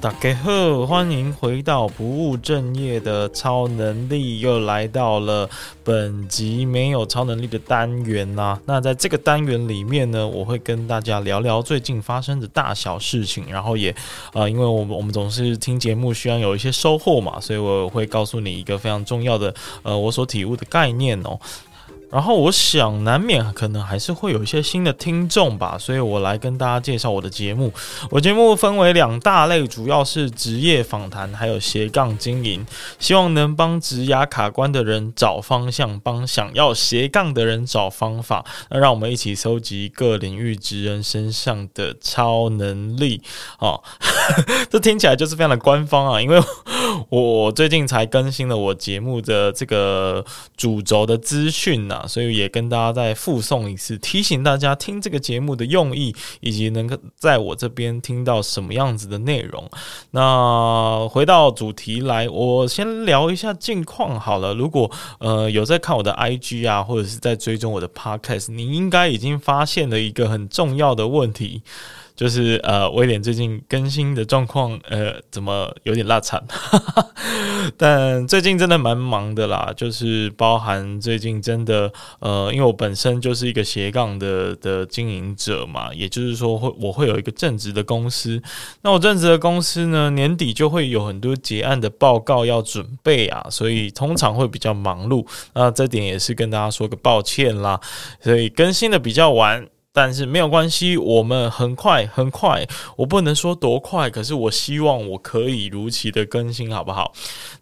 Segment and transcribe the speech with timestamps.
[0.00, 5.46] 大家好，欢迎回到不务正业的超能力，又来到了
[5.84, 13.94] 本集没有超能力的单元呐、那在这个单元里面呢，我会跟大家聊聊最近发生的大小事情，然后也、
[14.32, 21.38] 呃，因为我们我们总是听节目需要有一些收获嘛，所以我会告诉你一个非常重要的呃，我所体悟的概念哦。
[22.10, 27.72] 然后我想，难免可能还是会有一些新的听众吧，所以我来跟大家介绍我的节目。
[28.10, 32.66] 我节目分为两大类，主要是职业访谈，还有斜杠经营，
[32.98, 38.44] 希望能帮职涯卡关的人找方向，帮想要斜杠的人找方法。
[38.70, 43.22] 那让我们一起收集各领域职人身上的超能力。
[43.60, 43.80] 哦，
[44.68, 46.42] 这听起来就是非常的官方啊，因为
[47.08, 50.24] 我最近才更新了我节目的这个
[50.56, 51.99] 主轴的资讯呢。
[52.06, 59.68] 所以也跟大家再复诵一次，提醒大家听这个节目的用意，以及能够在我这边听到什么样子的内容。
[60.12, 64.54] 那回到主题来，我先聊一下近况好了。
[64.54, 71.62] 如果呃有在看我的 IG 啊，或者是在追踪我的 Podcast，你应该已经发现了一个很重要的问题。
[72.20, 76.44] 就是呃，威廉最近更新的状况，呃，怎么有点落惨？
[77.78, 88.42] 但最近真的蛮忙的啦，就是包含最近真的呃，因为我本身就是一个斜杠的的经营者嘛，也就是说会我会有一个正职的公司。
[88.82, 95.26] 那我正职的公司呢，年底就会有很多结案的报告要准备啊，所以通常会比较忙碌。
[95.54, 97.80] 那这点也是跟大家说个抱歉啦，
[98.20, 99.66] 所以更新的比较晚。
[99.92, 107.12] 但是没有关系，我们很快很快，我不能说多快，可是我希望我可以如期的更新，好不好？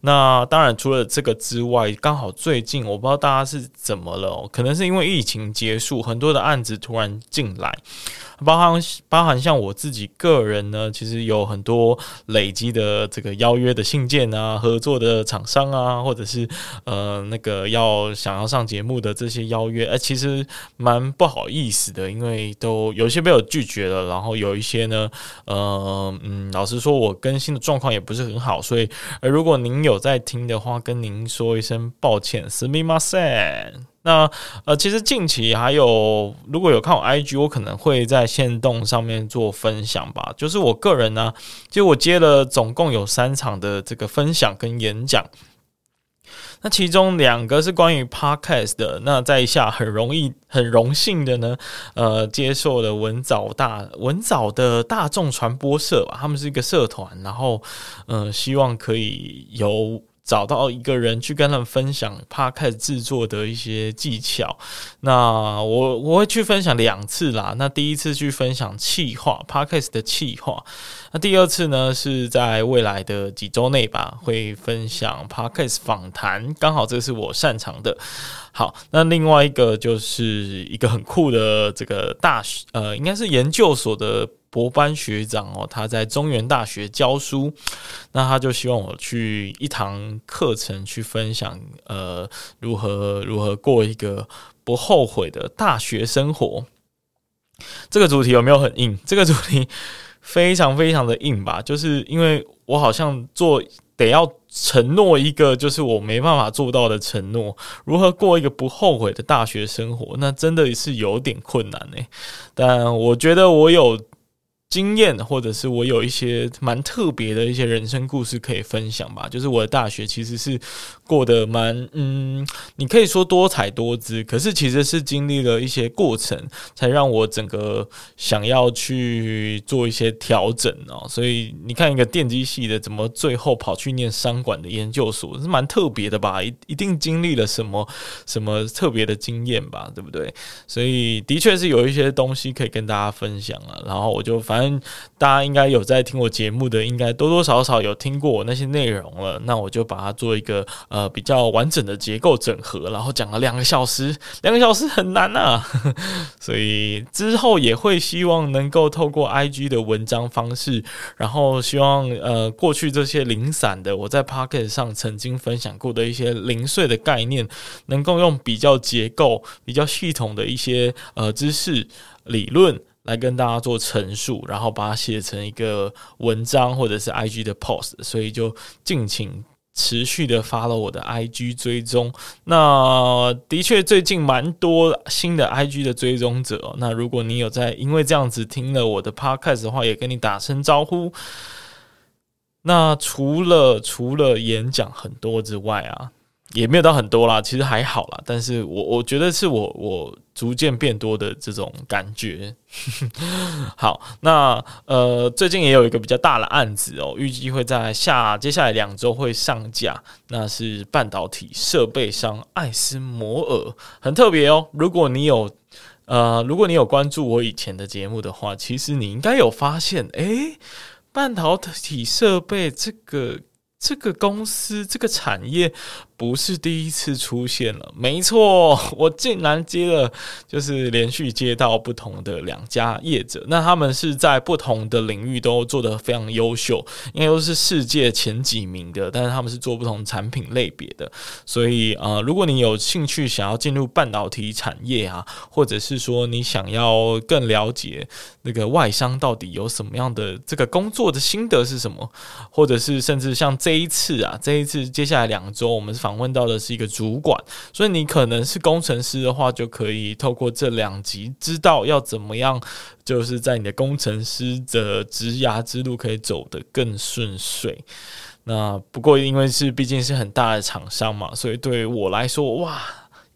[0.02, 7.77] 那当然，除了这个之外，刚好最近我不知道大家是怎么了，可能是因为疫情结束，很多的案子突然进来。
[8.44, 16.48] 包含包含像我自己个人呢，其实有很多累积的这个邀约的信件啊，合作的厂商啊，或者是
[16.84, 20.46] 呃那个要想要上节目的这些邀约，哎，其实
[20.77, 25.09] 蛮不好意思的，因为都有些被我拒绝了，然后有一些呢，
[25.45, 28.89] 呃嗯，老实说，我更新的状况也不是很好，所以
[29.21, 33.73] 呃如果您有在听的话，跟您说一声抱歉，すみません。
[34.05, 34.30] 那
[34.65, 40.33] 呃，其实近期还有，如果有看我 IG，我可能会在限动上面做分享吧。
[40.36, 41.33] 就是我个人呢，
[41.70, 45.26] 其实我接了总共有三场的这个分享跟演讲。
[46.63, 49.01] 那其中两个是关于 Podcast 的。
[49.05, 51.57] 那在下很容易、很荣幸的呢，
[51.95, 57.63] 呃，接受了文藻大文藻的大众传播社吧，他们是一个社团，然后
[58.07, 60.02] 呃，希望可以由。
[60.28, 64.58] 找到一个人去跟他们分享 Podcast 制作的一些技巧，
[65.00, 67.55] 那我我会去分享两次啦。
[67.56, 70.62] 那第一次去分享企划 Podcast 的企划，
[71.12, 77.96] 那第二次呢是在未来的几周内吧，会分享 Podcast 访谈，刚好这是我擅长的。
[78.52, 80.22] 好，那另外一个就是
[80.68, 84.28] 一个很酷的这个大学，呃，应该是研究所的。
[84.51, 87.53] 博班学长哦，他在中原大学教书，
[88.13, 92.29] 那他就希望我去一堂课程去分享，呃，
[92.59, 94.27] 如何如何过一个
[94.64, 96.64] 不后悔的大学生活。
[97.91, 98.98] 这个主题有没有很硬？
[99.05, 99.69] 这个主题
[100.23, 101.61] 非常非常的硬吧？
[101.61, 103.63] 就是因为我好像做
[103.98, 107.55] 得要承诺一个，就是我没办法做到的承诺。
[107.85, 110.17] 如何过一个不后悔的大学生活？
[110.19, 112.03] 那真的是有点困难呢。
[112.55, 114.01] 但我觉得我有。
[114.70, 119.27] 经验，或者是我有一些蛮特别的一些人生故事可以分享吧。
[119.29, 120.61] 就是我的大学其实是
[121.08, 122.46] 过得蛮，嗯，
[122.77, 126.39] 你可以说多彩多姿，可是其实是经历了一些过程，
[126.74, 131.06] 才让我整个想要去做一些调整哦。
[131.08, 136.43] 所以你看，一个电机系的，怎么最后跑去念商管的研究所，是蛮特别的吧？
[136.43, 137.88] 一一定经历了什么
[138.27, 139.91] 什么特别的经验吧？
[139.94, 140.31] 对不对？
[140.67, 143.81] 所以的确是有一些东西可以跟大家分享啊。
[143.87, 144.59] 然后我就反。
[144.59, 144.81] 正
[145.17, 149.41] 大家应该有在听我节目的，应该多多少少有听过我那些内容了。
[149.44, 155.65] 那我就把它做一个呃呃比较完整的结构整合，然后讲了两个小时，两个小时很难啊。
[156.41, 160.83] 所以之后也会希望能够透过 IG 的文章方式，
[161.17, 167.49] 然后希望呃过去这些零散的我在 Pocket 上曾经分享过的一些零碎的概念，
[167.87, 171.87] 能够用比较结构、比较系统的一些呃知识
[172.25, 172.81] 理论。
[173.05, 178.55] 来跟大家做陈述，然后把它写成一个文章或者是 IG 的 post，所以就
[178.85, 179.43] 敬请
[179.79, 182.13] 持续的发了我的 IG 追踪。
[182.45, 186.75] 那的确最近蛮多新的 IG 的追踪者。
[186.79, 191.13] 那如果你有在因为这样子听了我的 podcast 的话，也跟你打声招呼。
[192.63, 196.11] 那除了除了演讲很多之外啊。
[196.55, 198.21] 也没有到很多啦，其实还好啦。
[198.25, 202.55] 但是我我觉得是我我逐渐变多的这种感觉。
[203.77, 210.03] 好，那呃，最近也有一个比较大的案子哦，预计会在下接下来两周会上架。
[210.29, 214.69] 那是半导体设备商艾斯摩尔，很特别哦。
[214.73, 215.51] 如果你有
[216.06, 220.59] 呃，如果你有关注我以前的节目的话，其实你应该有发现，诶，
[221.12, 223.39] 半导体设备这个
[223.79, 225.75] 这个公司这个产业。
[226.19, 230.12] 不是第一次出现了，没错， 我竟然接了，
[230.49, 236.85] 就是连续接到不同的两家业者，那他们是在不同的领域都做得非常优秀，
[237.15, 241.09] 应该都是世界前几名的，但是他们是做不同产品类别的，
[241.47, 248.05] 所以啊、呃，如果你有兴趣想要进入半导体产业啊，或者是说你想要更了解
[248.43, 252.11] 那个外商到底有什么样的这个工作的心得是什么，
[252.50, 257.38] 或者是甚至像这一次啊，这一次接下来两周我们是访问到的是一个主管，
[257.70, 262.58] 所以你可能是工程师的话，就可以透过这两集知道要怎么样，
[263.05, 267.78] 就是在你的工程师的职涯之路可以走得更顺遂。
[268.44, 272.81] 那不过因为是毕竟是很大的厂商嘛，所以对我来说，哇。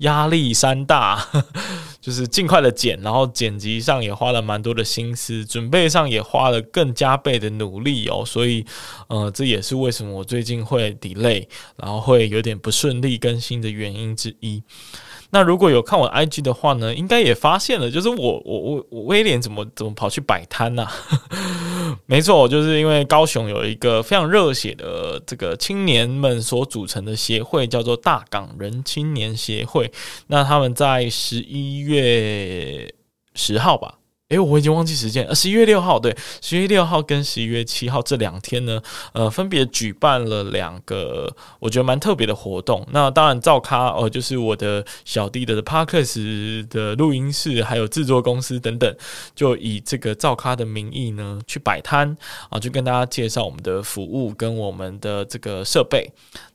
[0.03, 1.27] 压力山大，
[2.01, 8.65] 就是尽快的剪，然后剪辑上也花了蛮多的心思，准备上也花了更加倍的努力哦，所以，
[9.09, 11.47] 呃，这也是为什么我最近会 delay，
[11.77, 14.63] 然后会有点不顺利更新的原因之一。
[15.35, 20.87] 那如果有看我 IG 的话呢，应该也发现了，就是我我我我威廉怎么怎么跑去摆摊呢？
[22.05, 29.91] 没错，就是因为高雄有一个非常热血的这个青年们所组成的协会，叫做大港人青年协会。
[30.27, 32.93] 那他们在十一月
[33.35, 33.95] 十号吧。
[34.33, 35.27] 哎，我已经忘记时间。
[35.27, 38.81] 呃，十一月六号，对，十一月六号跟十一月七号这两天呢，
[39.13, 41.31] 呃，分别举办了两个
[41.61, 42.87] 我觉得蛮特别的活动。
[42.93, 48.97] 那当然，造咖呃，就是我的小弟的 Podcast 的录音室，还有制作公司等等，
[49.35, 52.17] 就以这个造咖的名义呢，去摆摊
[52.49, 56.11] 啊，就跟大家介绍我们的服务跟我们的这个设备。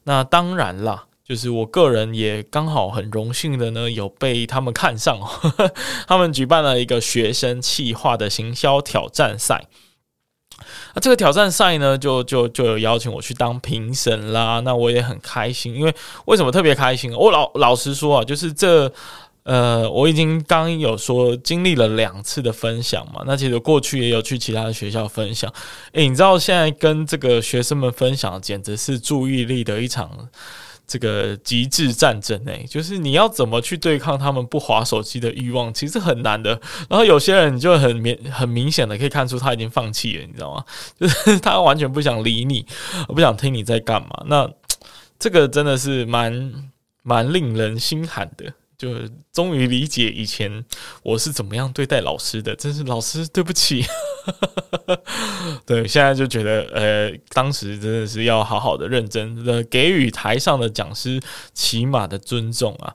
[0.06, 1.06] 那当然啦。
[1.27, 5.74] 就是我个人也刚好很荣幸的呢，有被他们看上，呵呵，
[6.07, 9.65] 他们举办了一个学生企划的行销挑战赛。
[10.95, 14.62] 那这个挑战赛呢，就就就有邀请我去当评审啦。
[14.62, 15.94] 那我也很开心，因为
[16.27, 17.13] 为什么特别开心？
[17.13, 18.89] 我老老实说啊，就是这
[19.44, 23.24] 呃，我已经刚有说经历了两次的分享嘛。
[23.25, 25.53] 那其实过去也有去其他的学校分享。
[25.91, 30.29] 诶，你知道现在跟这个学生们分享，简直是注意力的一场。
[30.88, 36.51] 这个极致战争诶、就是你要怎么去对抗他们不划手机的欲望，其实很难的。
[36.89, 40.63] 然后有些人就很明很明显的可以看出他已经放弃了，你知道吗？
[40.98, 42.66] 就是他完全不想理你，
[43.10, 44.24] 不想听你在干嘛。
[44.28, 44.50] 那
[45.19, 46.54] 这个真的是蛮
[47.04, 48.54] 蛮令人心寒的。
[48.77, 48.94] 就
[49.33, 50.63] 终于理解以前
[51.01, 53.83] 我是怎么样对待老师的，真是老师对不起。
[55.65, 61.19] 对，现在就觉得呃，当时真的是要好好的认真的给予台上的讲师
[61.53, 62.93] 起码的尊重啊。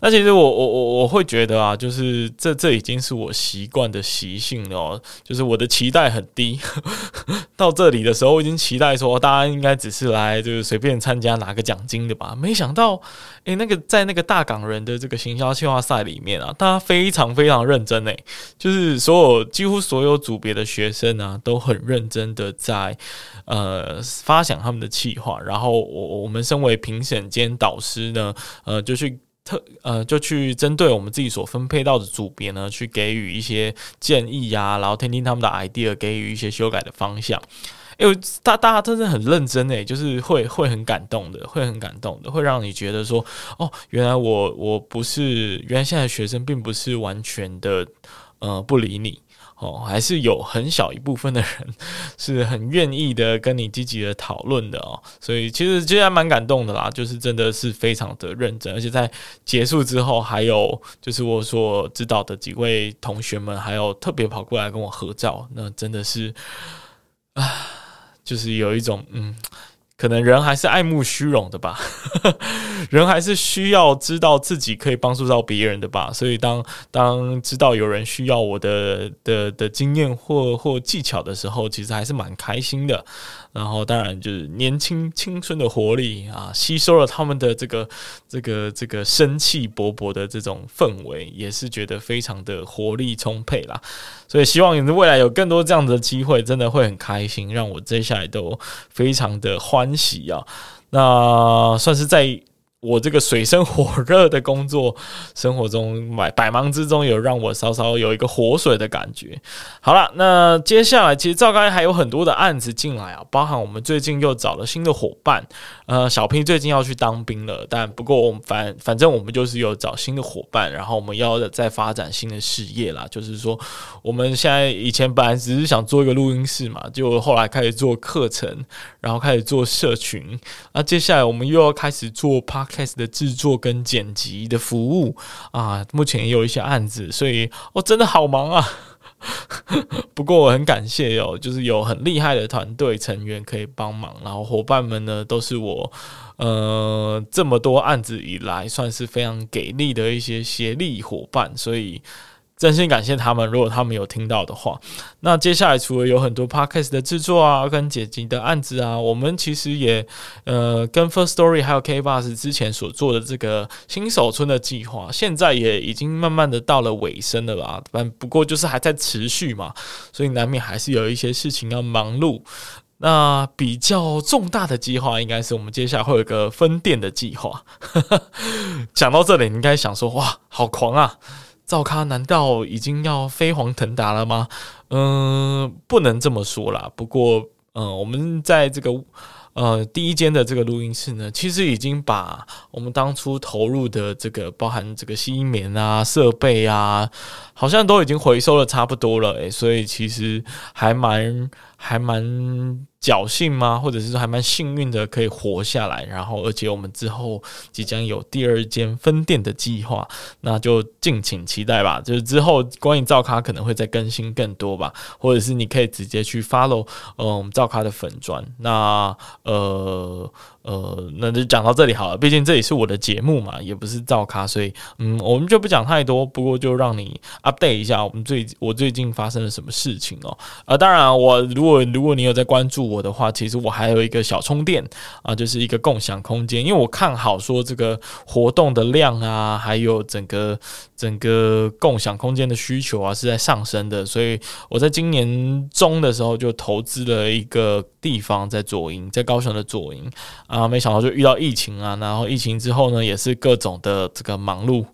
[0.00, 5.02] 那其实我我我我会觉得啊，就是这这已经是我习惯的习性了哦。
[5.24, 6.58] 就是我的期待很低，
[7.56, 12.36] 到这里的时候我已经期待说大家应该只是来就是随便参加拿个奖金的吧。
[12.40, 13.00] 没想到，
[13.44, 18.16] 诶，那个在那个大港人的这个行销企划赛里面啊，大家非常非常认真诶，
[18.56, 22.96] 就是所有几乎所有组别的学生啊都很认真的在
[23.46, 28.32] 呃发想他们的企划，然后我我们身为评审兼导师呢，
[28.64, 29.18] 呃就去。
[29.48, 37.40] 特呃，就去针对我们自己所分配到的组别呢，去给予一些建议呀、啊，然后听听他们的 idea，给予一些修改的方向。
[37.96, 43.24] 因为大大家真的很认真诶，就是会会很感动的，会很感动的，会让你觉得说，
[43.56, 47.86] 哦，原来我我不是，原来现在学生并不是完全的
[48.40, 49.18] 呃不理你。
[49.58, 51.74] 哦，还是有很小一部分的人
[52.16, 59.10] 是很愿意的跟你积极的讨论的哦，所以其实其实蛮感动的啦，就是真的是非常的认真，而且在
[59.44, 66.32] 结束之后，还有就是我所知道的几位同学们，还有特别跑过来跟我合照，那真的是
[67.34, 67.44] 啊，
[68.24, 69.34] 就是有一种嗯。
[69.98, 71.78] 可能人还是爱慕虚荣的吧，
[72.88, 76.12] 人还是需要知道自己可以帮助到别人的吧。
[76.12, 83.04] 所以当当知道有人需要我的的的经验或或技巧的时候，其实还是蛮开心的。
[83.52, 87.88] 然后当然就是年轻青春的活力啊，吸收了他们的这个
[88.28, 93.80] 这个这个生气勃勃的这种氛围，也是觉得非常的活力充沛啦。
[94.26, 98.58] 所以希望你的未来有更多这样子的机会，真的会很开心，让我接下来都
[98.90, 100.46] 非常的欢喜啊。
[100.90, 102.40] 那算是在。
[102.80, 104.94] 我这个水深火热的工作
[105.34, 109.40] 生活中，百百忙之中，有让我稍稍有一个活水的感觉。
[109.80, 115.44] 好了，那接下来其实赵刚还有很多的案子进来啊，包含我们最近又找了新的伙伴。
[115.86, 123.06] 呃，小 P 最近要去当兵了，但不过我们反反正我们就是有找新的伙伴，然后我们要再发展新的事业啦。
[123.10, 123.58] 就是说，
[124.02, 128.64] 我们现在以前本来只是想做一个录音室嘛，就后来开始做课程，
[129.00, 130.38] 然后开始做社群。
[130.74, 135.16] 那接下来我们又要开始做 Podcast 的制作跟剪辑的服务
[135.52, 138.64] 啊，目前也有一些案子，所以我真的好忙啊。
[140.14, 145.90] 不过我很感谢哦，就是有很厉害的团队成员可以帮忙，然后伙伴们呢都是我
[146.36, 152.00] 呃这么多案子以来算是非常给力的一些协力伙伴，所以。
[152.58, 154.80] 真心感谢他们，如果他们有听到的话，
[155.20, 160.04] 那接下来除了有很多 podcast 的制作啊，跟剪辑的案子啊，我们其实也
[160.44, 167.80] 呃跟 First Story 还有 KKBOX 之前所做的这个新手村的计划，现在也已经慢慢的到了尾声了吧？
[167.92, 169.72] 但不过就是还在持续嘛，
[170.12, 172.42] 所以难免还是有一些事情要忙碌。
[173.00, 177.62] 那比较重大的计划，应该是我们接下来会有一个分店的计划。
[178.92, 181.18] 讲到这里，你应该想说，哇，好狂啊！
[181.68, 184.48] 赵咖难道已经要飞黄腾达了吗？
[184.88, 186.90] 嗯、不能这么说啦。
[186.96, 187.44] 不过，
[187.74, 188.90] 嗯、我们在这个
[189.52, 197.06] 呃第一间的这个录音室呢，其实已经把我们当初投入的这个包含这个吸音棉啊、设备啊，
[197.52, 199.32] 好像都已经回收的差不多了。
[199.34, 202.86] 诶，所以其实还蛮还蛮。
[203.00, 203.78] 侥幸吗？
[203.78, 206.04] 或者是说还蛮幸运的，可以活下来。
[206.04, 210.06] 然后，而且我们之后即将有第二间分店的计划，
[210.40, 212.00] 那就敬请期待吧。
[212.00, 218.44] 就是之后关于赵咖可能会再更新更多吧，或者是你可以直接去 follow 呃我们赵咖的粉砖。
[218.58, 220.30] 那呃。
[220.68, 222.18] 呃，那就讲到这里好了。
[222.18, 226.26] 毕竟这里是我的节目嘛，也不是赵咖，所以嗯，我们就不讲太多。
[226.26, 230.36] 不过就让你 update 一下我们最我最近发生了什么事情哦。
[230.66, 234.86] 啊，当然我如果如果你有在关注我的话，其实我还有一个小充电
[235.22, 236.62] 啊，就是一个共享空间。
[236.62, 240.58] 因为我看好说这个活动的量啊，还有整个
[240.94, 250.04] 整个共享空间的需求啊是在上升的，所以我在今年中的时候就投资了一个地方在左营，在高雄的左营
[250.46, 250.57] 啊。
[250.58, 254.84] 啊，没想到就遇到疫情啊，然后疫情之后呢，也是各种的这个忙碌，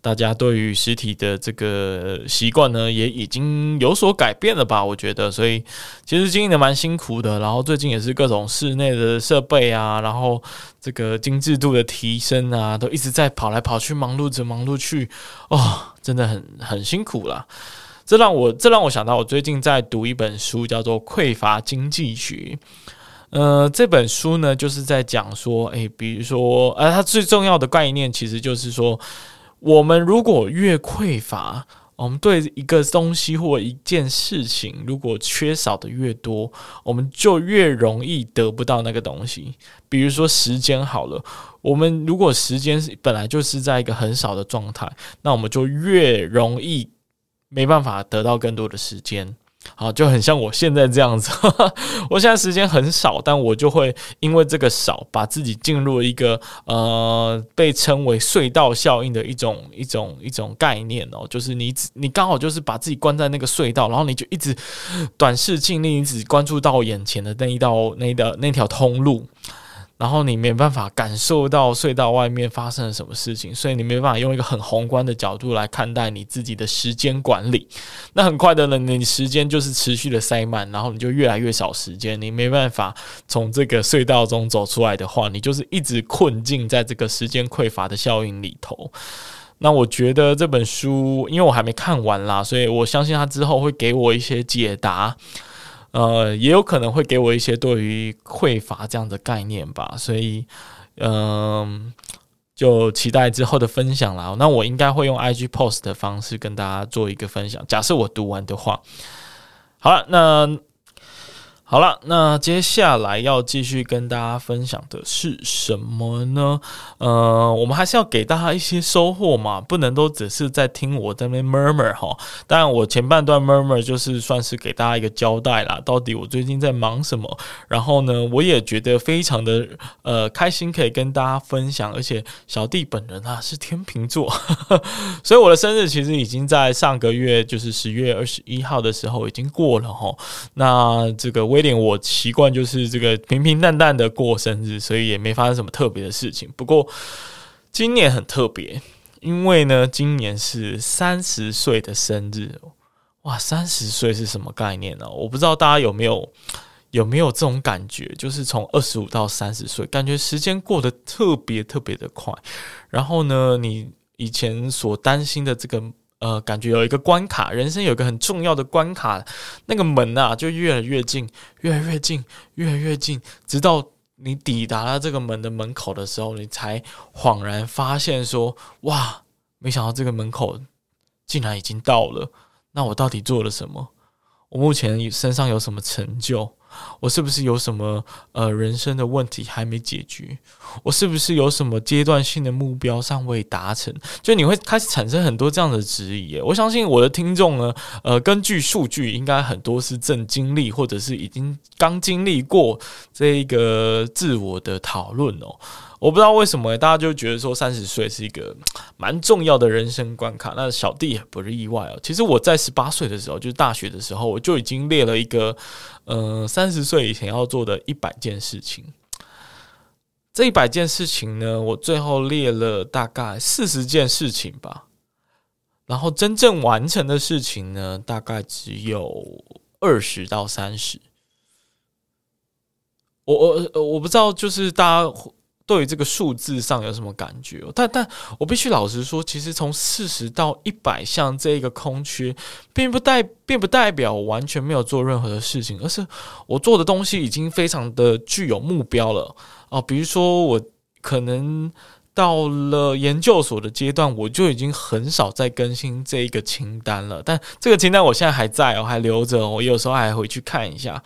[0.00, 4.84] 大家对于实体的这个习惯呢，也已经有所改变了吧？
[4.84, 5.64] 我觉得，所以
[6.04, 7.40] 其实经营的蛮辛苦的。
[7.40, 10.40] 然后最近也是各种室内的设备啊，然后
[10.80, 15.08] 这个精致度的提升啊，都一直在跑来跑去，忙碌着忙碌去，
[15.48, 17.46] 哦，真的很很辛苦啦。
[18.04, 22.56] 这让我这让我想到，我最近在读一本书，叫做《匮乏经济学》。
[23.30, 28.98] 呃，这本书呢，就是在讲说，诶，比如说，呃，它最重要的概念其实就是说，
[29.58, 31.66] 我们如果越匮乏，
[31.96, 36.50] 我们对一个东西或一件事情，如果缺少的越多，
[36.84, 39.54] 我们就越容易得不到那个东西。
[39.88, 41.22] 比如说时间好了，
[41.62, 44.90] 我们如果时间是本来就是在一个很少的状态，
[45.22, 46.88] 那我们就越容易
[47.48, 49.34] 没办法得到更多的时间。
[49.74, 51.30] 好，就很像我现在这样子。
[52.08, 64.56] 我现在时间很少，但我就会因为这个少，把自己进入一个呃被称为隧道效应的一种一种一种概念哦，就是你你刚好就是把自己关在那个隧道，然后你就一直
[65.16, 69.26] 短视近利，你只关注到眼前的那一道那一道那条通路。
[69.98, 77.66] 然后你没办法感受到隧道外面发生了什么事情，所以你没办法用一个很宏观的角度来看待你自己的时间管理。
[78.12, 82.94] 那很快的呢，你时间就是持续的塞满，然后你就越来越少时间，你没办法
[83.26, 88.92] 从这个隧道中走出来的话，你就是一直困境在这个时间匮乏的效应里头。
[89.58, 95.16] 那我觉得这本书，因为我还没看完啦，所以我相信他之后会给我一些解答。
[95.92, 100.46] 呃，也有可能会给我一些对于匮乏这样的概念吧，所以，
[100.98, 101.92] 嗯、
[102.54, 104.34] 就期待之后的分享啦。
[104.38, 107.64] 那我应该会用 IG post 的方式跟大家做一个分享。
[107.66, 108.80] 假设我读完的话，
[109.78, 110.58] 好了，那
[111.68, 116.60] 好了，那接下来要继续跟大家分享的是什么呢？
[116.98, 122.16] 呃，我们还是要给大家一些收获嘛，不能都只是在听我在那边 murmur 哈。
[122.46, 127.36] 当然，我前半段 murmur 就是算是给大家一个交代啦，到底我最近在忙什么。
[127.66, 129.66] 然后呢，我也觉得非常的
[130.02, 131.92] 呃开心，可以跟大家分享。
[131.92, 134.32] 而且小弟本人啊是天秤座，
[135.24, 140.14] 所以我的生日其实已经在上个月，就是十月二十一号的时候已经过了哈。
[140.54, 146.46] 那这个威廉，我习惯就是这个平平淡淡的过生日，所以也没发生什么特别的事情。
[146.54, 146.86] 不过
[147.72, 148.82] 今年很特别，
[149.20, 152.60] 因为呢，今年是三十岁的生日。
[153.22, 155.08] 哇，三十岁是什么概念呢？
[155.08, 156.30] 我不知道大家有没有
[156.90, 162.34] 有没有这种感觉，就是从二十五到三十岁，感觉时间过得特别特别的快。
[162.90, 165.82] 然后呢，你以前所担心的这个。
[166.26, 169.24] 呃，感觉有一个关卡，人生有一个很重要的关卡，
[169.66, 171.28] 那个门啊，就越来越近，
[171.60, 176.82] 越来越近，越来越近，直到你抵达了这个门的门口的时候，你才
[177.14, 179.22] 恍然发现说，哇，
[179.60, 180.58] 没想到这个门口
[181.26, 182.28] 竟然已经到了。
[182.72, 183.88] 那我到底做了什么？
[184.48, 186.52] 我目前身上有什么成就？
[187.00, 190.38] 我是不是有什么呃人生的问题还没解决？
[190.82, 193.94] 我是不是有什么阶段性的目标尚未达成？
[194.22, 196.40] 就你会开始产生很多这样的质疑。
[196.40, 202.78] 我相信我的听众呢，呃，根据数据，应该很多是正经历或者是已经刚经历过
[203.12, 205.58] 这一个自我的讨论哦。
[205.98, 208.54] 我不知道为什么大家就觉得说三十岁是一个
[208.98, 211.98] 蛮重要的人生关卡，那小弟也不是意外哦。
[212.02, 215.56] 其实我在十八岁的时候，就是大学的时候，我就已经列了一个，
[216.04, 218.84] 呃，三十岁以前要做的一百件事情。
[220.34, 224.84] 这一百件事情呢，我最后列了大概四十件事情吧，
[225.86, 229.42] 然后真正完成的事情呢，大概只有
[229.80, 231.00] 二十到三十。
[233.24, 235.14] 我我我不知道，就是大家。
[235.66, 237.60] 对于这个数字上有什么感觉？
[237.74, 238.08] 但但
[238.38, 242.34] 我必须老实说，其实从四十到一百项这一个空缺，
[242.72, 246.06] 并不代并不代表我完全没有做任何的事情，而是
[246.46, 249.34] 我做的东西已经非常的具有目标了
[249.68, 249.82] 啊。
[249.82, 250.60] 比如说，我
[251.02, 251.72] 可能
[252.14, 257.20] 到了研究所的阶段，我就已经很少再更新这一个清单了。
[257.24, 261.02] 但这个清单我现在还在，我还留着，我有时候还回去看一下。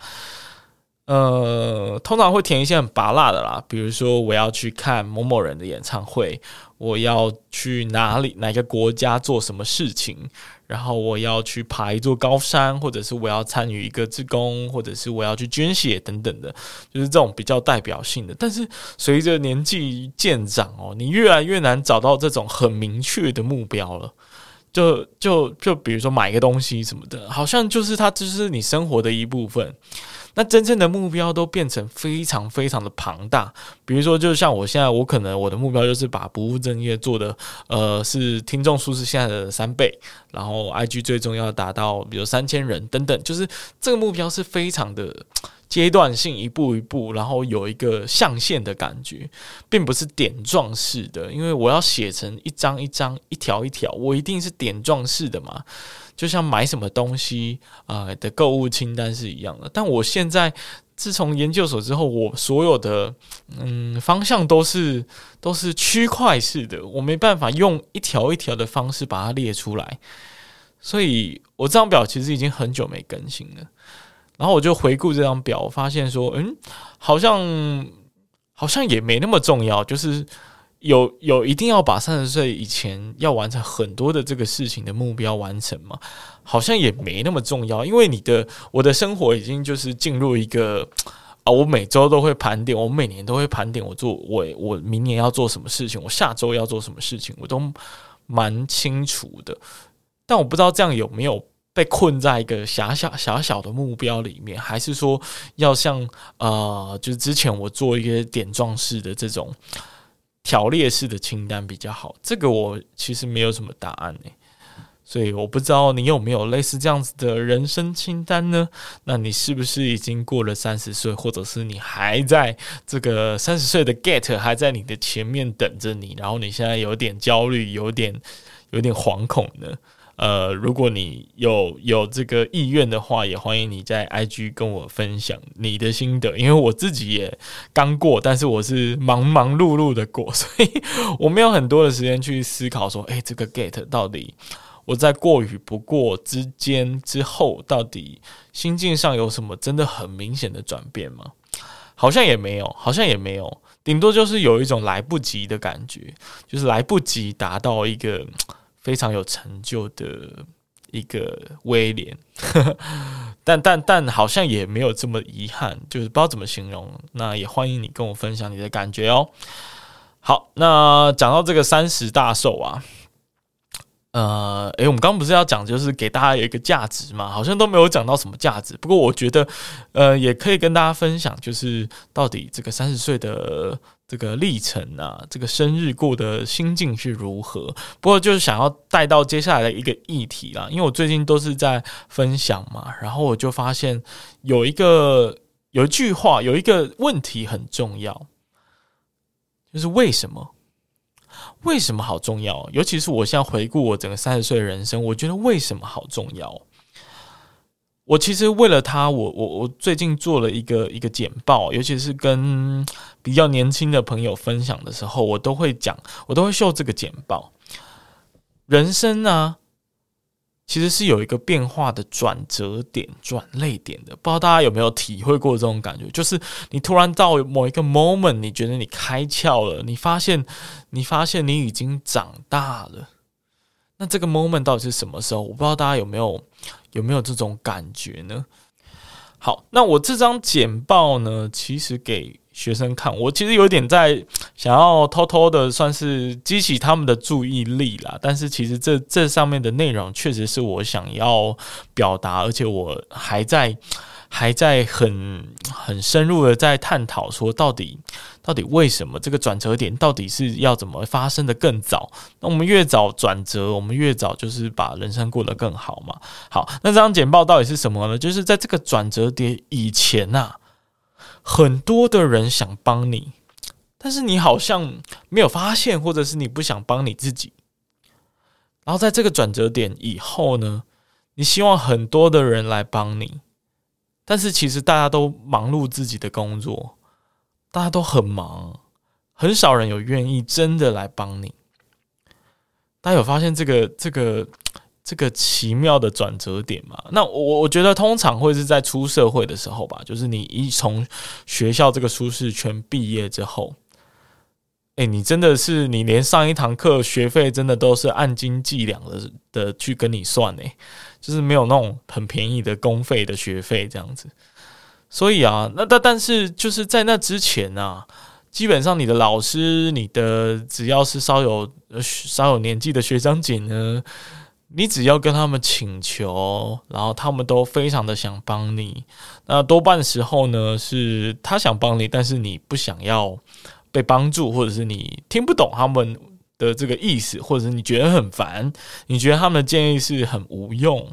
[1.11, 6.39] 呃，通常会填一些很拔辣的啦，比如说我要去看某某人的演唱会，
[6.77, 10.29] 我要去哪里哪个国家做什么事情，
[10.67, 16.49] 然后我要去爬一座高山，或者是我要参与一个志工，或者是我要去捐血等等的，
[16.93, 18.33] 就是这种比较代表性的。
[18.39, 18.65] 但是
[18.97, 24.13] 随着年纪渐长哦，你越来越难找到这种很明确的目标了。
[24.71, 29.75] 就就就比如说买一个东西什么的，好像就是它就是你生活的一部分。
[30.33, 33.53] 那真正的目标都变成非常非常的庞大，
[33.85, 37.35] 比如说，就像我现在，我可能我的目标就是把不务正业做的，
[37.67, 39.99] 呃，是听众数是现在的三倍，
[40.31, 43.47] 然后 IG 最终要达到，比如三千人等等，就是
[43.79, 45.25] 这个目标是非常的
[45.67, 49.29] 阶段性，一步一步，然后有一个象限的感觉，
[49.69, 55.63] 并不是点状式的，因为我要写成一张一张、一条一条，我一定是点状式的嘛。
[56.21, 60.53] 就像买什么东西啊、的购物清单是一样的，但我现在
[60.95, 63.11] 自从研究所之后，我所有的
[63.59, 65.03] 嗯方向都是
[65.39, 69.97] 都是区块式的，我没办法用一条一条的方式把它列出来，
[70.79, 73.67] 所以我这张表其实已经很久没更新了。
[74.37, 76.55] 然后我就回顾这张表，发现说，嗯，
[76.99, 77.87] 好像
[78.53, 80.23] 好像也没那么重要，就是。
[80.81, 85.97] 有有一定要把三十岁以前要完成很多的这个事情的目标完成吗？
[86.43, 90.87] 好像也没那么重要，因为你的我的生活已经就是进入一个
[91.43, 97.61] 啊，我每周都会盘点，我每年都会盘点，我做我我明年要做什么事情，我下周要做什么事情，我都
[98.25, 99.55] 蛮清楚的。
[100.25, 105.21] 但我不知道这样有没有被困在一个狭小狭小的目标里面，还是说
[105.57, 109.53] 要像呃，就是之前我做一个点状式的这种。
[110.43, 114.31] 条列式的清单比较好，这个我其实没有什么答案呢，
[115.03, 118.67] 所以我不知道你有没有类似这样子的人生清单呢？
[119.03, 128.19] 那你是不是已经过了三十岁，或者是你还在这个三十岁的 get 还在你的前面等着你，然后你现在有点焦虑，有点
[128.71, 129.67] 有点惶恐呢？
[130.17, 137.37] 呃，如果你有有这个意愿的话，也欢迎你在 IG 跟我分享你的心得，因为我自己也
[137.73, 140.83] 刚过，但是我是忙忙碌碌的过，所以
[141.17, 144.35] 我没有很多的时间去思考说，诶，这个 gate 到底
[144.85, 148.21] 我在过与不过之间之后，到底
[148.53, 151.25] 心境上有什么真的很明显的转变吗？
[151.95, 156.13] 好像也没有，好像也没有，顶多就是有一种来不及的感觉，
[156.47, 158.25] 就是来不及达到一个
[158.81, 160.45] 非常有成就的
[160.91, 162.17] 一个威廉，
[163.43, 166.91] 但但但好像也没有这么遗憾，就是不知道怎么形容。
[167.13, 169.29] 那也欢迎你跟我分享你的感觉哦。
[170.19, 172.83] 好，那讲到这个三十大寿啊，
[174.11, 177.29] 呃，诶，我们刚不是要讲，就是给大家有一个价值嘛？
[177.29, 178.75] 好像都没有讲到什么价值。
[178.77, 179.47] 不过我觉得，
[179.93, 183.79] 呃，也可以跟大家分享，就是到底这个三十岁的
[184.11, 187.73] 这个历程啊，这个生日过的心境是如何？
[188.01, 194.03] 不过就是想要带到接下来的一个议题啦，因为我最近都是在分享嘛，然后我就发现
[194.41, 195.37] 有一个
[195.69, 198.27] 有一句话，有一个问题很重要。
[199.71, 200.55] 就是为什么？
[201.63, 202.69] 为什么好重要？
[202.73, 206.61] 尤其是我现在回顾我整个三十岁的人生，我觉得为什么好重要？
[208.11, 212.85] 我其实为了他，我我我最近做了一个一个简报，尤其是跟
[213.21, 215.97] 比较年轻的朋友分享的时候，我都会讲，
[216.27, 217.53] 我都会秀这个简报。
[218.65, 219.57] 人生啊。
[220.67, 226.09] 其实是有一个变化的转折点、转捩点的，不知道大家有没有体会过这种感觉？
[226.11, 230.45] 就是你突然到某一个 moment，你觉得你开窍了，你发现，
[230.91, 233.09] 你发现你已经长大了。
[234.01, 235.43] 那这个 moment 到底是什么时候？
[235.43, 236.43] 我不知道大家有没有
[236.93, 238.43] 有没有这种感觉呢？
[239.37, 242.41] 好，那我这张简报呢，其实给。
[242.53, 244.25] 学生看我，其实有点在
[244.57, 248.19] 想要偷偷的，算是激起他们的注意力啦。
[248.21, 251.57] 但是其实这这上面的内容确实是我想要
[251.93, 253.75] 表达，而且我还在
[254.33, 257.99] 还在很很深入的在探讨，说到底
[258.41, 262.09] 到底为什么这个转折点到底是要怎么发生的更早？
[262.39, 266.17] 那我们越早转折，我们越早就是把人生过得更好嘛。
[266.49, 268.17] 好，那这张简报到底是什么呢？
[268.17, 270.57] 就是在这个转折点以前呐、啊。
[271.43, 273.31] 很多的人想帮你，
[273.97, 274.93] 但是你好像
[275.27, 277.51] 没有发现，或者是你不想帮你自己。
[278.85, 280.83] 然后在这个转折点以后呢，
[281.33, 283.39] 你希望很多的人来帮你，
[284.31, 286.97] 但是其实大家都忙碌自己的工作，
[287.69, 288.79] 大家都很忙，
[289.33, 291.53] 很少人有愿意真的来帮你。
[293.01, 294.47] 大家有发现这个这个？
[295.03, 301.05] 这个奇妙的转折点吗，那我我觉得通常会是在出社会的时候吧，就是你一从
[301.47, 303.73] 学校这个舒适圈毕业之后，
[304.97, 310.77] 诶，你真的是你连上一堂课学费真的都是按斤计两的的去跟你算诶，
[311.21, 314.27] 就是没有那种很便宜的公费的学费这样子。
[315.09, 318.05] 所以啊，那但但是就是在那之前啊，
[318.49, 324.03] 基本上你的老师，你的只要是稍有稍有年纪的学长姐呢。
[324.73, 329.03] 你只要跟他们请求，然后他们都非常的想帮你。
[329.45, 333.37] 那多半时候呢，是他想帮你，但是你不想要
[333.91, 336.17] 被帮助，或者是你听不懂他们
[336.67, 338.71] 的这个意思，或者你觉得很烦，
[339.07, 341.09] 你觉得他们的建议是很无用，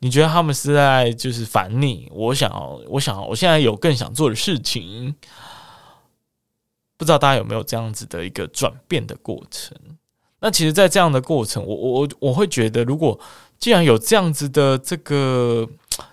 [0.00, 2.10] 你觉得他们是在就是烦你。
[2.12, 5.14] 我想要，我想要，我现在有更想做的事情。
[6.98, 9.76] 不知道大家有没有这样子的一个转变的过程？
[10.40, 13.18] 那其实，在这样的过程，我我我会觉得，如果
[13.58, 15.68] 既然有这样子的这个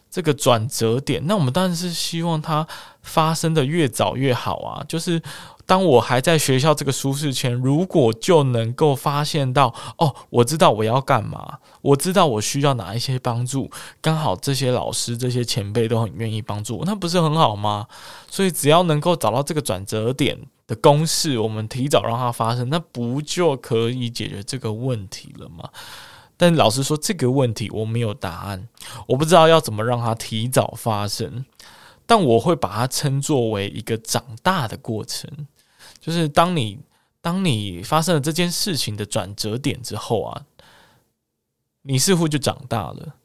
[0.09, 2.67] 这个转折点，那我们当然是希望它
[3.01, 4.83] 发生的越早越好啊。
[4.87, 5.21] 就是
[5.65, 13.69] 当我还在学校这个舒适圈，如果就能够发现到，哦，我知道我要干嘛，我知道我需要哪一些帮助，
[14.01, 17.87] 刚好这些老师、这些前辈都很愿意帮助我，那不是很好吗？
[18.29, 20.37] 所以，只要能够找到这个转折点。
[20.65, 25.69] 的公式，我们提早让它发生，那不就可以解决这个问题了吗？
[26.37, 28.69] 但老实说，这个问题我没有答案，
[29.07, 31.43] 我不知道要怎么让它提早发生。
[32.05, 35.29] 但我会把它称作为一个长大的过程，
[36.03, 36.77] 就是当你
[37.21, 40.45] 当你发生了这件事情的转折点之后啊，
[41.83, 43.15] 你似乎就长大了。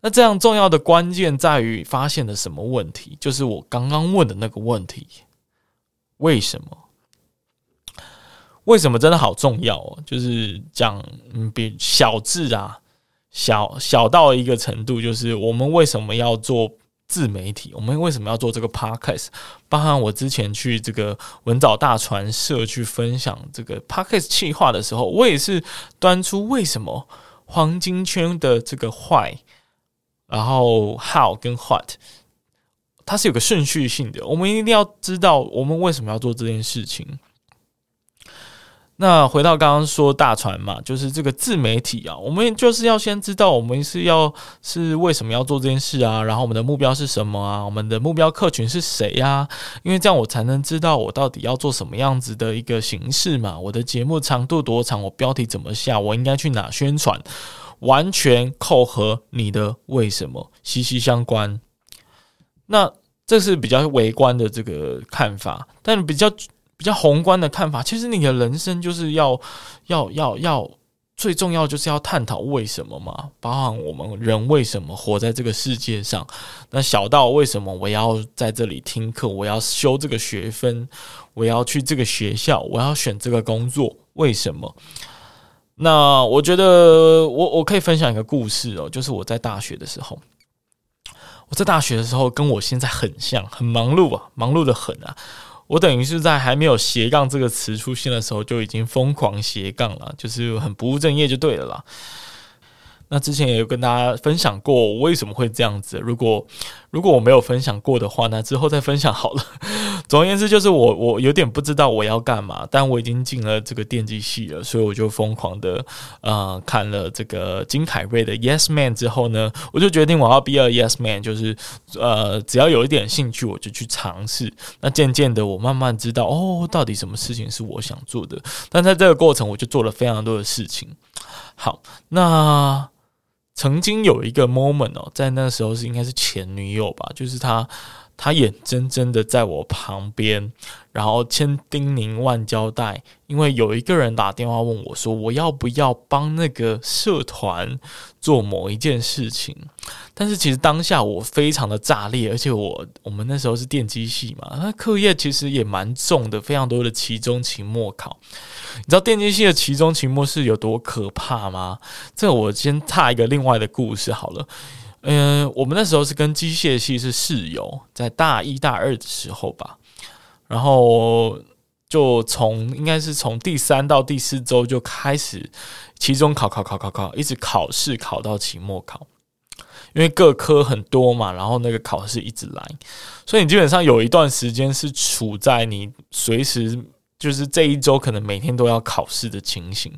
[0.00, 3.18] 那这样重要的关键在于发现了什么问题？
[3.18, 5.08] 就是我刚刚问的那个问题。
[6.18, 6.78] 为什么？
[8.62, 9.98] 为什么真的好重要哦？
[10.06, 12.78] 就是讲，嗯，比小智啊，
[13.32, 16.70] 小小到一个程度，就是我们为什么要做
[17.06, 17.72] 自媒体？
[17.74, 19.28] 我们为什么要做这个 podcast？
[19.68, 25.62] 包含我之前去这个文藻大传社去分享这个 podcast 企划的时候，我也是
[25.98, 27.08] 端出为什么
[27.44, 29.36] 黄金圈的这个 why，
[30.26, 31.92] 然后 how 跟 what。
[33.06, 37.06] 它是有个顺序性的，我们一定要知道我们为什么要做这件事情。
[38.96, 49.48] 那回到刚刚说大船嘛，就是这个自媒体啊，我们就是要先知道我们是要是为什么要做这件事啊，然后我们的目标是什么啊，我们的目标客群是谁呀？
[49.82, 57.20] 因为这样我才能知道我到底要做什么样子的一个形式嘛，我的节目长度多长，我标题怎么下，我应该去哪宣传，
[57.80, 61.60] 完全扣合你的为什么息息相关。
[62.66, 62.92] 那
[63.26, 66.30] 这是比较微观的这个看法，但比较。
[66.76, 69.40] 比较宏观的看法，其实你的人生就是要
[69.86, 70.70] 要要要
[71.16, 76.26] 最重要就是要探讨为什么嘛，包含我们人为什么活在这个世界上。
[76.70, 80.88] 那小到为什么我要在这里听课，我要修这个学分，
[81.32, 84.74] 我要去这个学校，我要选这个工作，为什么？
[85.76, 90.18] 那我觉得我我可以分享一个故事哦，就是我在大学的时候，
[91.48, 95.16] 我在大学的时候跟我现在很像，很忙碌啊，忙碌得很啊。
[95.66, 101.84] 我等于是在还没有斜杠这个词出现的时候就已经疯狂斜杠了，就是很不务正业就对了啦。
[103.14, 106.00] 那之前也有跟大家分享过我为什么会这样子。
[106.02, 106.44] 如果
[106.90, 109.46] 如果我没有分享过的话，那之后再分享好了。
[110.08, 115.84] 总而言之，就是我我有点不知道我要干嘛，但我已经进了这个电机系了，所以我就疯狂的
[116.22, 121.56] 呃看了这个金凯瑞的 Yes Man 之后呢，我就决定我要 be a Yes Man，就是
[121.94, 124.52] 呃只要有一点兴趣我就去尝试。
[124.80, 128.36] 那渐渐的，我慢慢知道哦，到底什么事情是我想做的。
[128.68, 130.88] 但在这个过程，我就做了非常多的事情。
[131.54, 132.88] 好，那。
[133.54, 137.66] 曾经有一个 moment 哦，在那时候是应该是前女友吧，就是他，
[138.16, 140.52] 他眼睁睁的在我旁边，
[140.92, 147.78] 然后千叮咛万交代，因为有一个人打电话问我说，我要不要帮那个社团
[148.20, 149.56] 做某一件事情？
[150.14, 158.16] 但是其实当下我非常的炸裂，而且我我们那时候是电机系嘛，那课业其实也蛮重的，非常多的期中、期末考。
[158.76, 161.78] 你知道电机系的期中、期末是有多可怕吗？
[162.14, 164.46] 这我先插一个另外的故事好了。
[165.06, 169.76] 嗯，我们那时候是跟机械系是室友，在大一大二的时候吧，
[170.48, 171.38] 然后
[171.90, 175.50] 就从应该是从第三到第四周就开始
[175.98, 179.06] 期中考考考考考，一直考试考到期末考，
[179.92, 182.66] 因为各科很多嘛，然后那个考试一直来，
[183.26, 186.82] 所以你基本上有一段时间是处在你随时
[187.18, 189.92] 就是这一周可能每天都要考试的情形。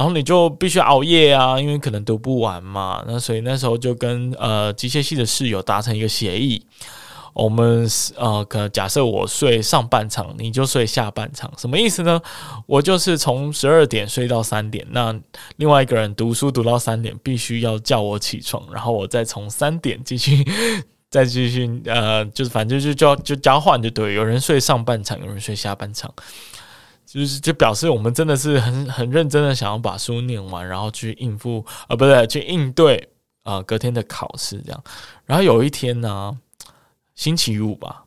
[0.00, 3.04] 然后你就必须熬夜啊，因为可能读不完嘛。
[3.06, 6.64] 那所以那时候就跟呃机械系的室友达成一个协议，
[7.34, 7.86] 我们
[8.16, 12.18] 呃可假设我睡上半场，你就睡下半场，什么意思呢？
[12.64, 15.14] 我就是从十二点睡到三点，那
[15.56, 20.42] 另外一个人读书读到三点，必须要叫我起床，然后我再从三点继续
[21.10, 26.10] 再继续呃，就是反正就就就交换就对，有人睡上半场，有人睡下半场。
[27.12, 33.08] 就是就表示我们真的是很很认真的想要把书念完，然后去应付啊，不对，去应对
[33.42, 34.80] 啊隔天的考试这样。
[35.26, 36.38] 然后有一天呢，
[37.16, 38.04] 星期五吧，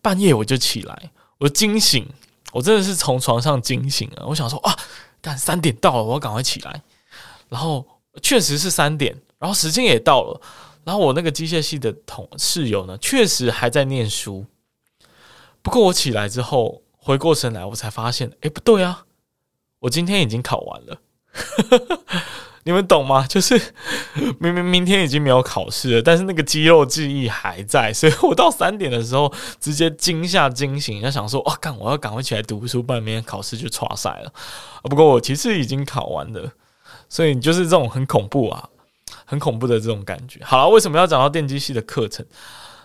[0.00, 2.08] 半夜我就起来，我惊醒，
[2.50, 4.26] 我真的是从床上惊醒了。
[4.26, 4.74] 我想说啊，
[5.20, 6.82] 干三点到了，我要赶快起来。
[7.50, 7.86] 然后
[8.22, 10.40] 确实是三点，然后时间也到了。
[10.82, 14.46] 然后我那个机械系的同室友呢，确实还在念书。
[15.60, 16.80] 不过我起来之后。
[17.06, 19.04] 回过神来，我才发现，哎，不对啊！
[19.78, 20.98] 我今天已经考完了，
[22.64, 23.24] 你们懂吗？
[23.28, 23.56] 就是
[24.40, 34.32] 明明明天已经没有考试了，但是那个肌肉记忆还在，所以我到三点的时候直接惊吓惊醒，要想说，哇，干，我要赶快起来读书，不然明天考试就剉赛了。
[34.82, 36.50] 不过我其实已经考完了，
[37.08, 38.68] 所以就是这种很恐怖啊，
[39.24, 40.40] 很恐怖的这种感觉。
[40.42, 42.26] 好了，为什么要讲到电机系的课程？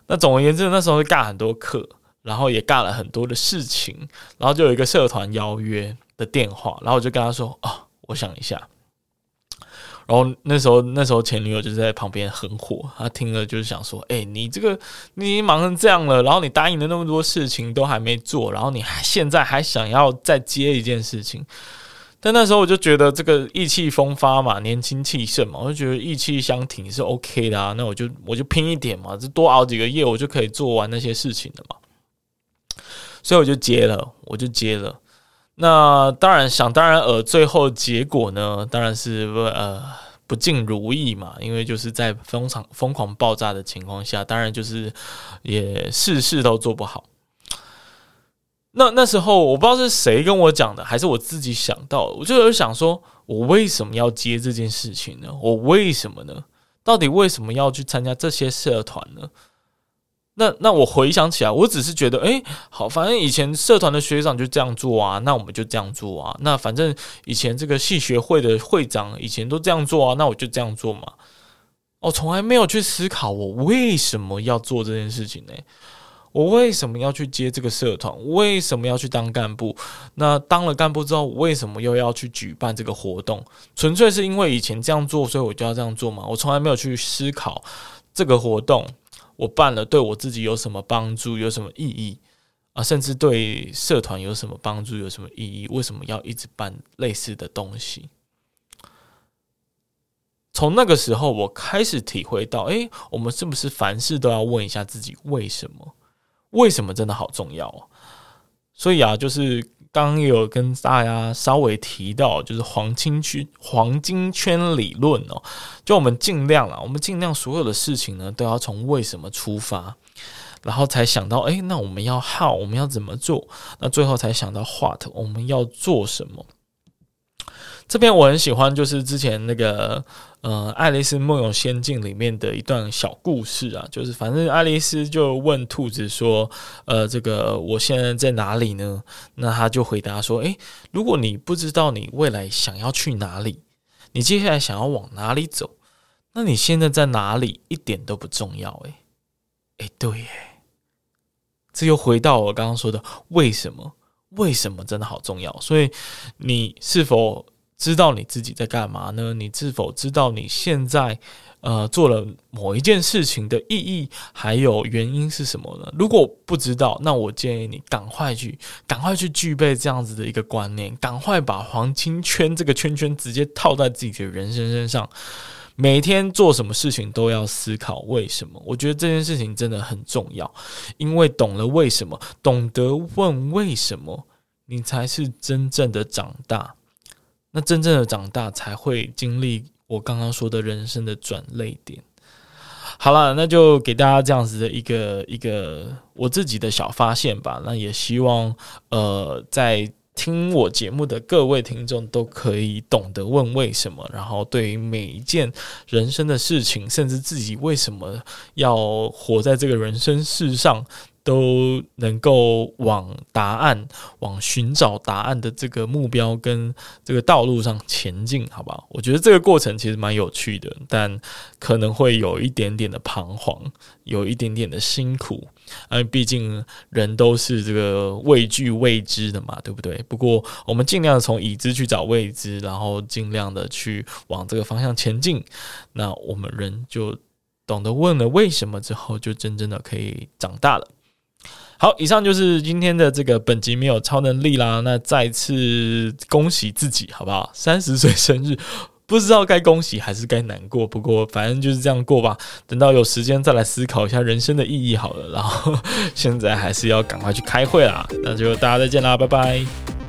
[0.06, 1.90] 那总而言之，那时候会干很多课。
[2.24, 3.96] 然后也干了很多的事情，
[4.38, 8.68] 然后就有一个社团邀约的电话，然后我就跟他说：“啊、我想一下。”
[10.08, 14.78] 然后那时候那时候前女友就在旁边很火，她听了就是想说：“哎，你这个
[15.14, 21.46] 你已经忙成这样了，然后你答应了那么多事情都还没做，然后你还现在还想要再接一件事情。”
[22.24, 27.74] 但那时候我就觉得这个意气风发嘛，年轻气盛嘛，我就觉得意气相挺是 OK 的啊。
[27.76, 31.76] 那我就我就拼一点嘛，就多熬几个夜，我就可以做完那些事情的嘛。
[33.24, 35.00] 所以我就接了，我就接了。
[35.56, 39.84] 那当然想当然尔，最后结果呢，当然是呃
[40.26, 41.36] 不尽如意嘛。
[41.40, 44.92] 因为就是在疯狂疯狂爆炸的情况下，当然就是
[45.44, 47.04] 也事事都做不好。
[48.72, 55.28] 那那时候我不知道是谁跟我讲的，还是我自己想到，我就有想说，我为什么要接这件事情呢？
[55.42, 56.46] 我为什么呢？
[56.84, 59.30] 到底为什么要去参加这些社团呢？
[60.36, 66.36] 那那我回想起来，我只是觉得，哎、好，反正以前社团的学长就这样做啊，那我们就这样做啊。
[66.40, 71.02] 那反正以前这个系学会的会长以前都这样做啊，那我就这样做嘛。
[72.00, 75.54] 我从来没有去思考我为什么要做这件事情呢？
[76.32, 78.14] 我为什么要去接这个社团？
[78.28, 79.76] 为什么要去当干部？
[80.16, 83.44] 那当了干部之后，为什么又要去举办这个活动？
[83.76, 86.26] 纯粹是因为以前这样做，所以我就要这样做嘛？
[86.26, 87.62] 我从来没有去思考
[88.14, 88.88] 这个活动。
[89.42, 91.36] 我办了，对我自己有什么帮助？
[91.36, 92.20] 有什么意义
[92.74, 92.84] 啊？
[92.84, 94.96] 甚至对社团有什么帮助？
[94.98, 95.68] 有什么意义？
[95.70, 98.10] 为什么要一直办类似的东西？
[100.54, 105.96] 从那个时候，我开始体会到，诶，我们是不是凡事都要问一下自己为什么？
[106.52, 107.88] 为什么真的好重要啊？
[108.74, 109.68] 所以啊，就是。
[109.94, 115.44] 刚有跟大家稍微提到，就是黄金圈黄金圈理论哦，
[115.84, 119.96] 就我们尽量啊，我们尽量所有的事情呢，都要从为什么出发，
[120.64, 123.46] 然后才想到，哎，那我们要 how，我们要怎么做？
[123.80, 126.46] 那最后才想到 what，我们要做什么？
[127.90, 130.06] 这边我很喜欢，就是之前那个
[130.42, 136.50] 呃《爱丽丝梦游仙境》里面的一段小故事啊，就是反正爱丽丝就问兔子说
[136.86, 139.04] ：“呃，这个我现在在哪里呢？”
[139.36, 140.58] 那他就回答说：“诶，
[140.92, 143.62] 如果你不知道你未来想要去哪里，
[144.14, 145.78] 你接下来想要往哪里走，
[146.34, 148.96] 那你现在在哪里一点都不重要。”诶，
[149.78, 150.28] 诶，对耶，
[151.72, 153.94] 这又回到我刚刚说的为什么？
[154.30, 155.56] 为什么真的好重要？
[155.62, 155.92] 所以
[156.38, 157.46] 你是否？
[157.82, 159.34] 知道你自己在干嘛呢？
[159.34, 161.18] 你是否知道你现在
[161.62, 165.92] 呃做了某一件事情的意义还有原因是什么呢？
[165.98, 175.10] 如果不知道，那我建议你赶快去，赶快去具备这样子的一个观念，赶快把黄金圈这个圈圈直接套在自己的人生身上。
[175.76, 178.62] 每天做什么事情都要思考为什么。
[178.64, 180.54] 我觉得这件事情真的很重要，
[180.98, 184.28] 因为懂了为什么，懂得问为什么，
[184.68, 186.76] 你才是真正的长大。
[187.52, 192.02] 那真正的长大才会经历我刚刚说的人生的转泪点。
[192.98, 197.62] 好了，那就给大家这样子的一个一个我自己的小发现吧。
[197.66, 198.56] 那也希望
[198.90, 205.52] 呃，在听我节目的各位听众都可以懂得问为什么，然后对于每一件
[205.88, 208.22] 人生的事情，甚至自己为什么
[208.54, 210.86] 要活在这个人生世上。
[211.24, 213.88] 都能够往答案、
[214.20, 218.88] 往寻找答案的这个目标跟这个道路上前进，好不好？
[218.90, 221.20] 我觉得这个过程其实蛮有趣的，但
[221.60, 223.72] 可能会有一点点的彷徨，
[224.04, 225.48] 有一点点的辛苦，
[225.92, 230.04] 因为毕竟人都是这个畏惧未知的嘛，对不对？
[230.08, 235.44] 不过我们尽量从已知去找未知，然后尽量的去往这个方向前进，
[235.94, 237.16] 那我们人就
[237.68, 240.88] 懂得问了为什么之后，就真正的可以长大了。
[241.82, 244.82] 好，以上就是今天的这个本集没有超能力啦。
[244.82, 247.50] 那再次恭喜自己，好不好？
[247.56, 248.56] 三十岁生日，
[249.08, 250.86] 不知道该恭喜还是该难过。
[250.86, 252.38] 不过反正就是这样过吧。
[252.68, 255.30] 等到有时间再来思考一下人生的意义好了。
[255.30, 255.76] 然后
[256.14, 258.08] 现在还是要赶快去开会啦。
[258.22, 260.01] 那就大家再见啦，拜拜。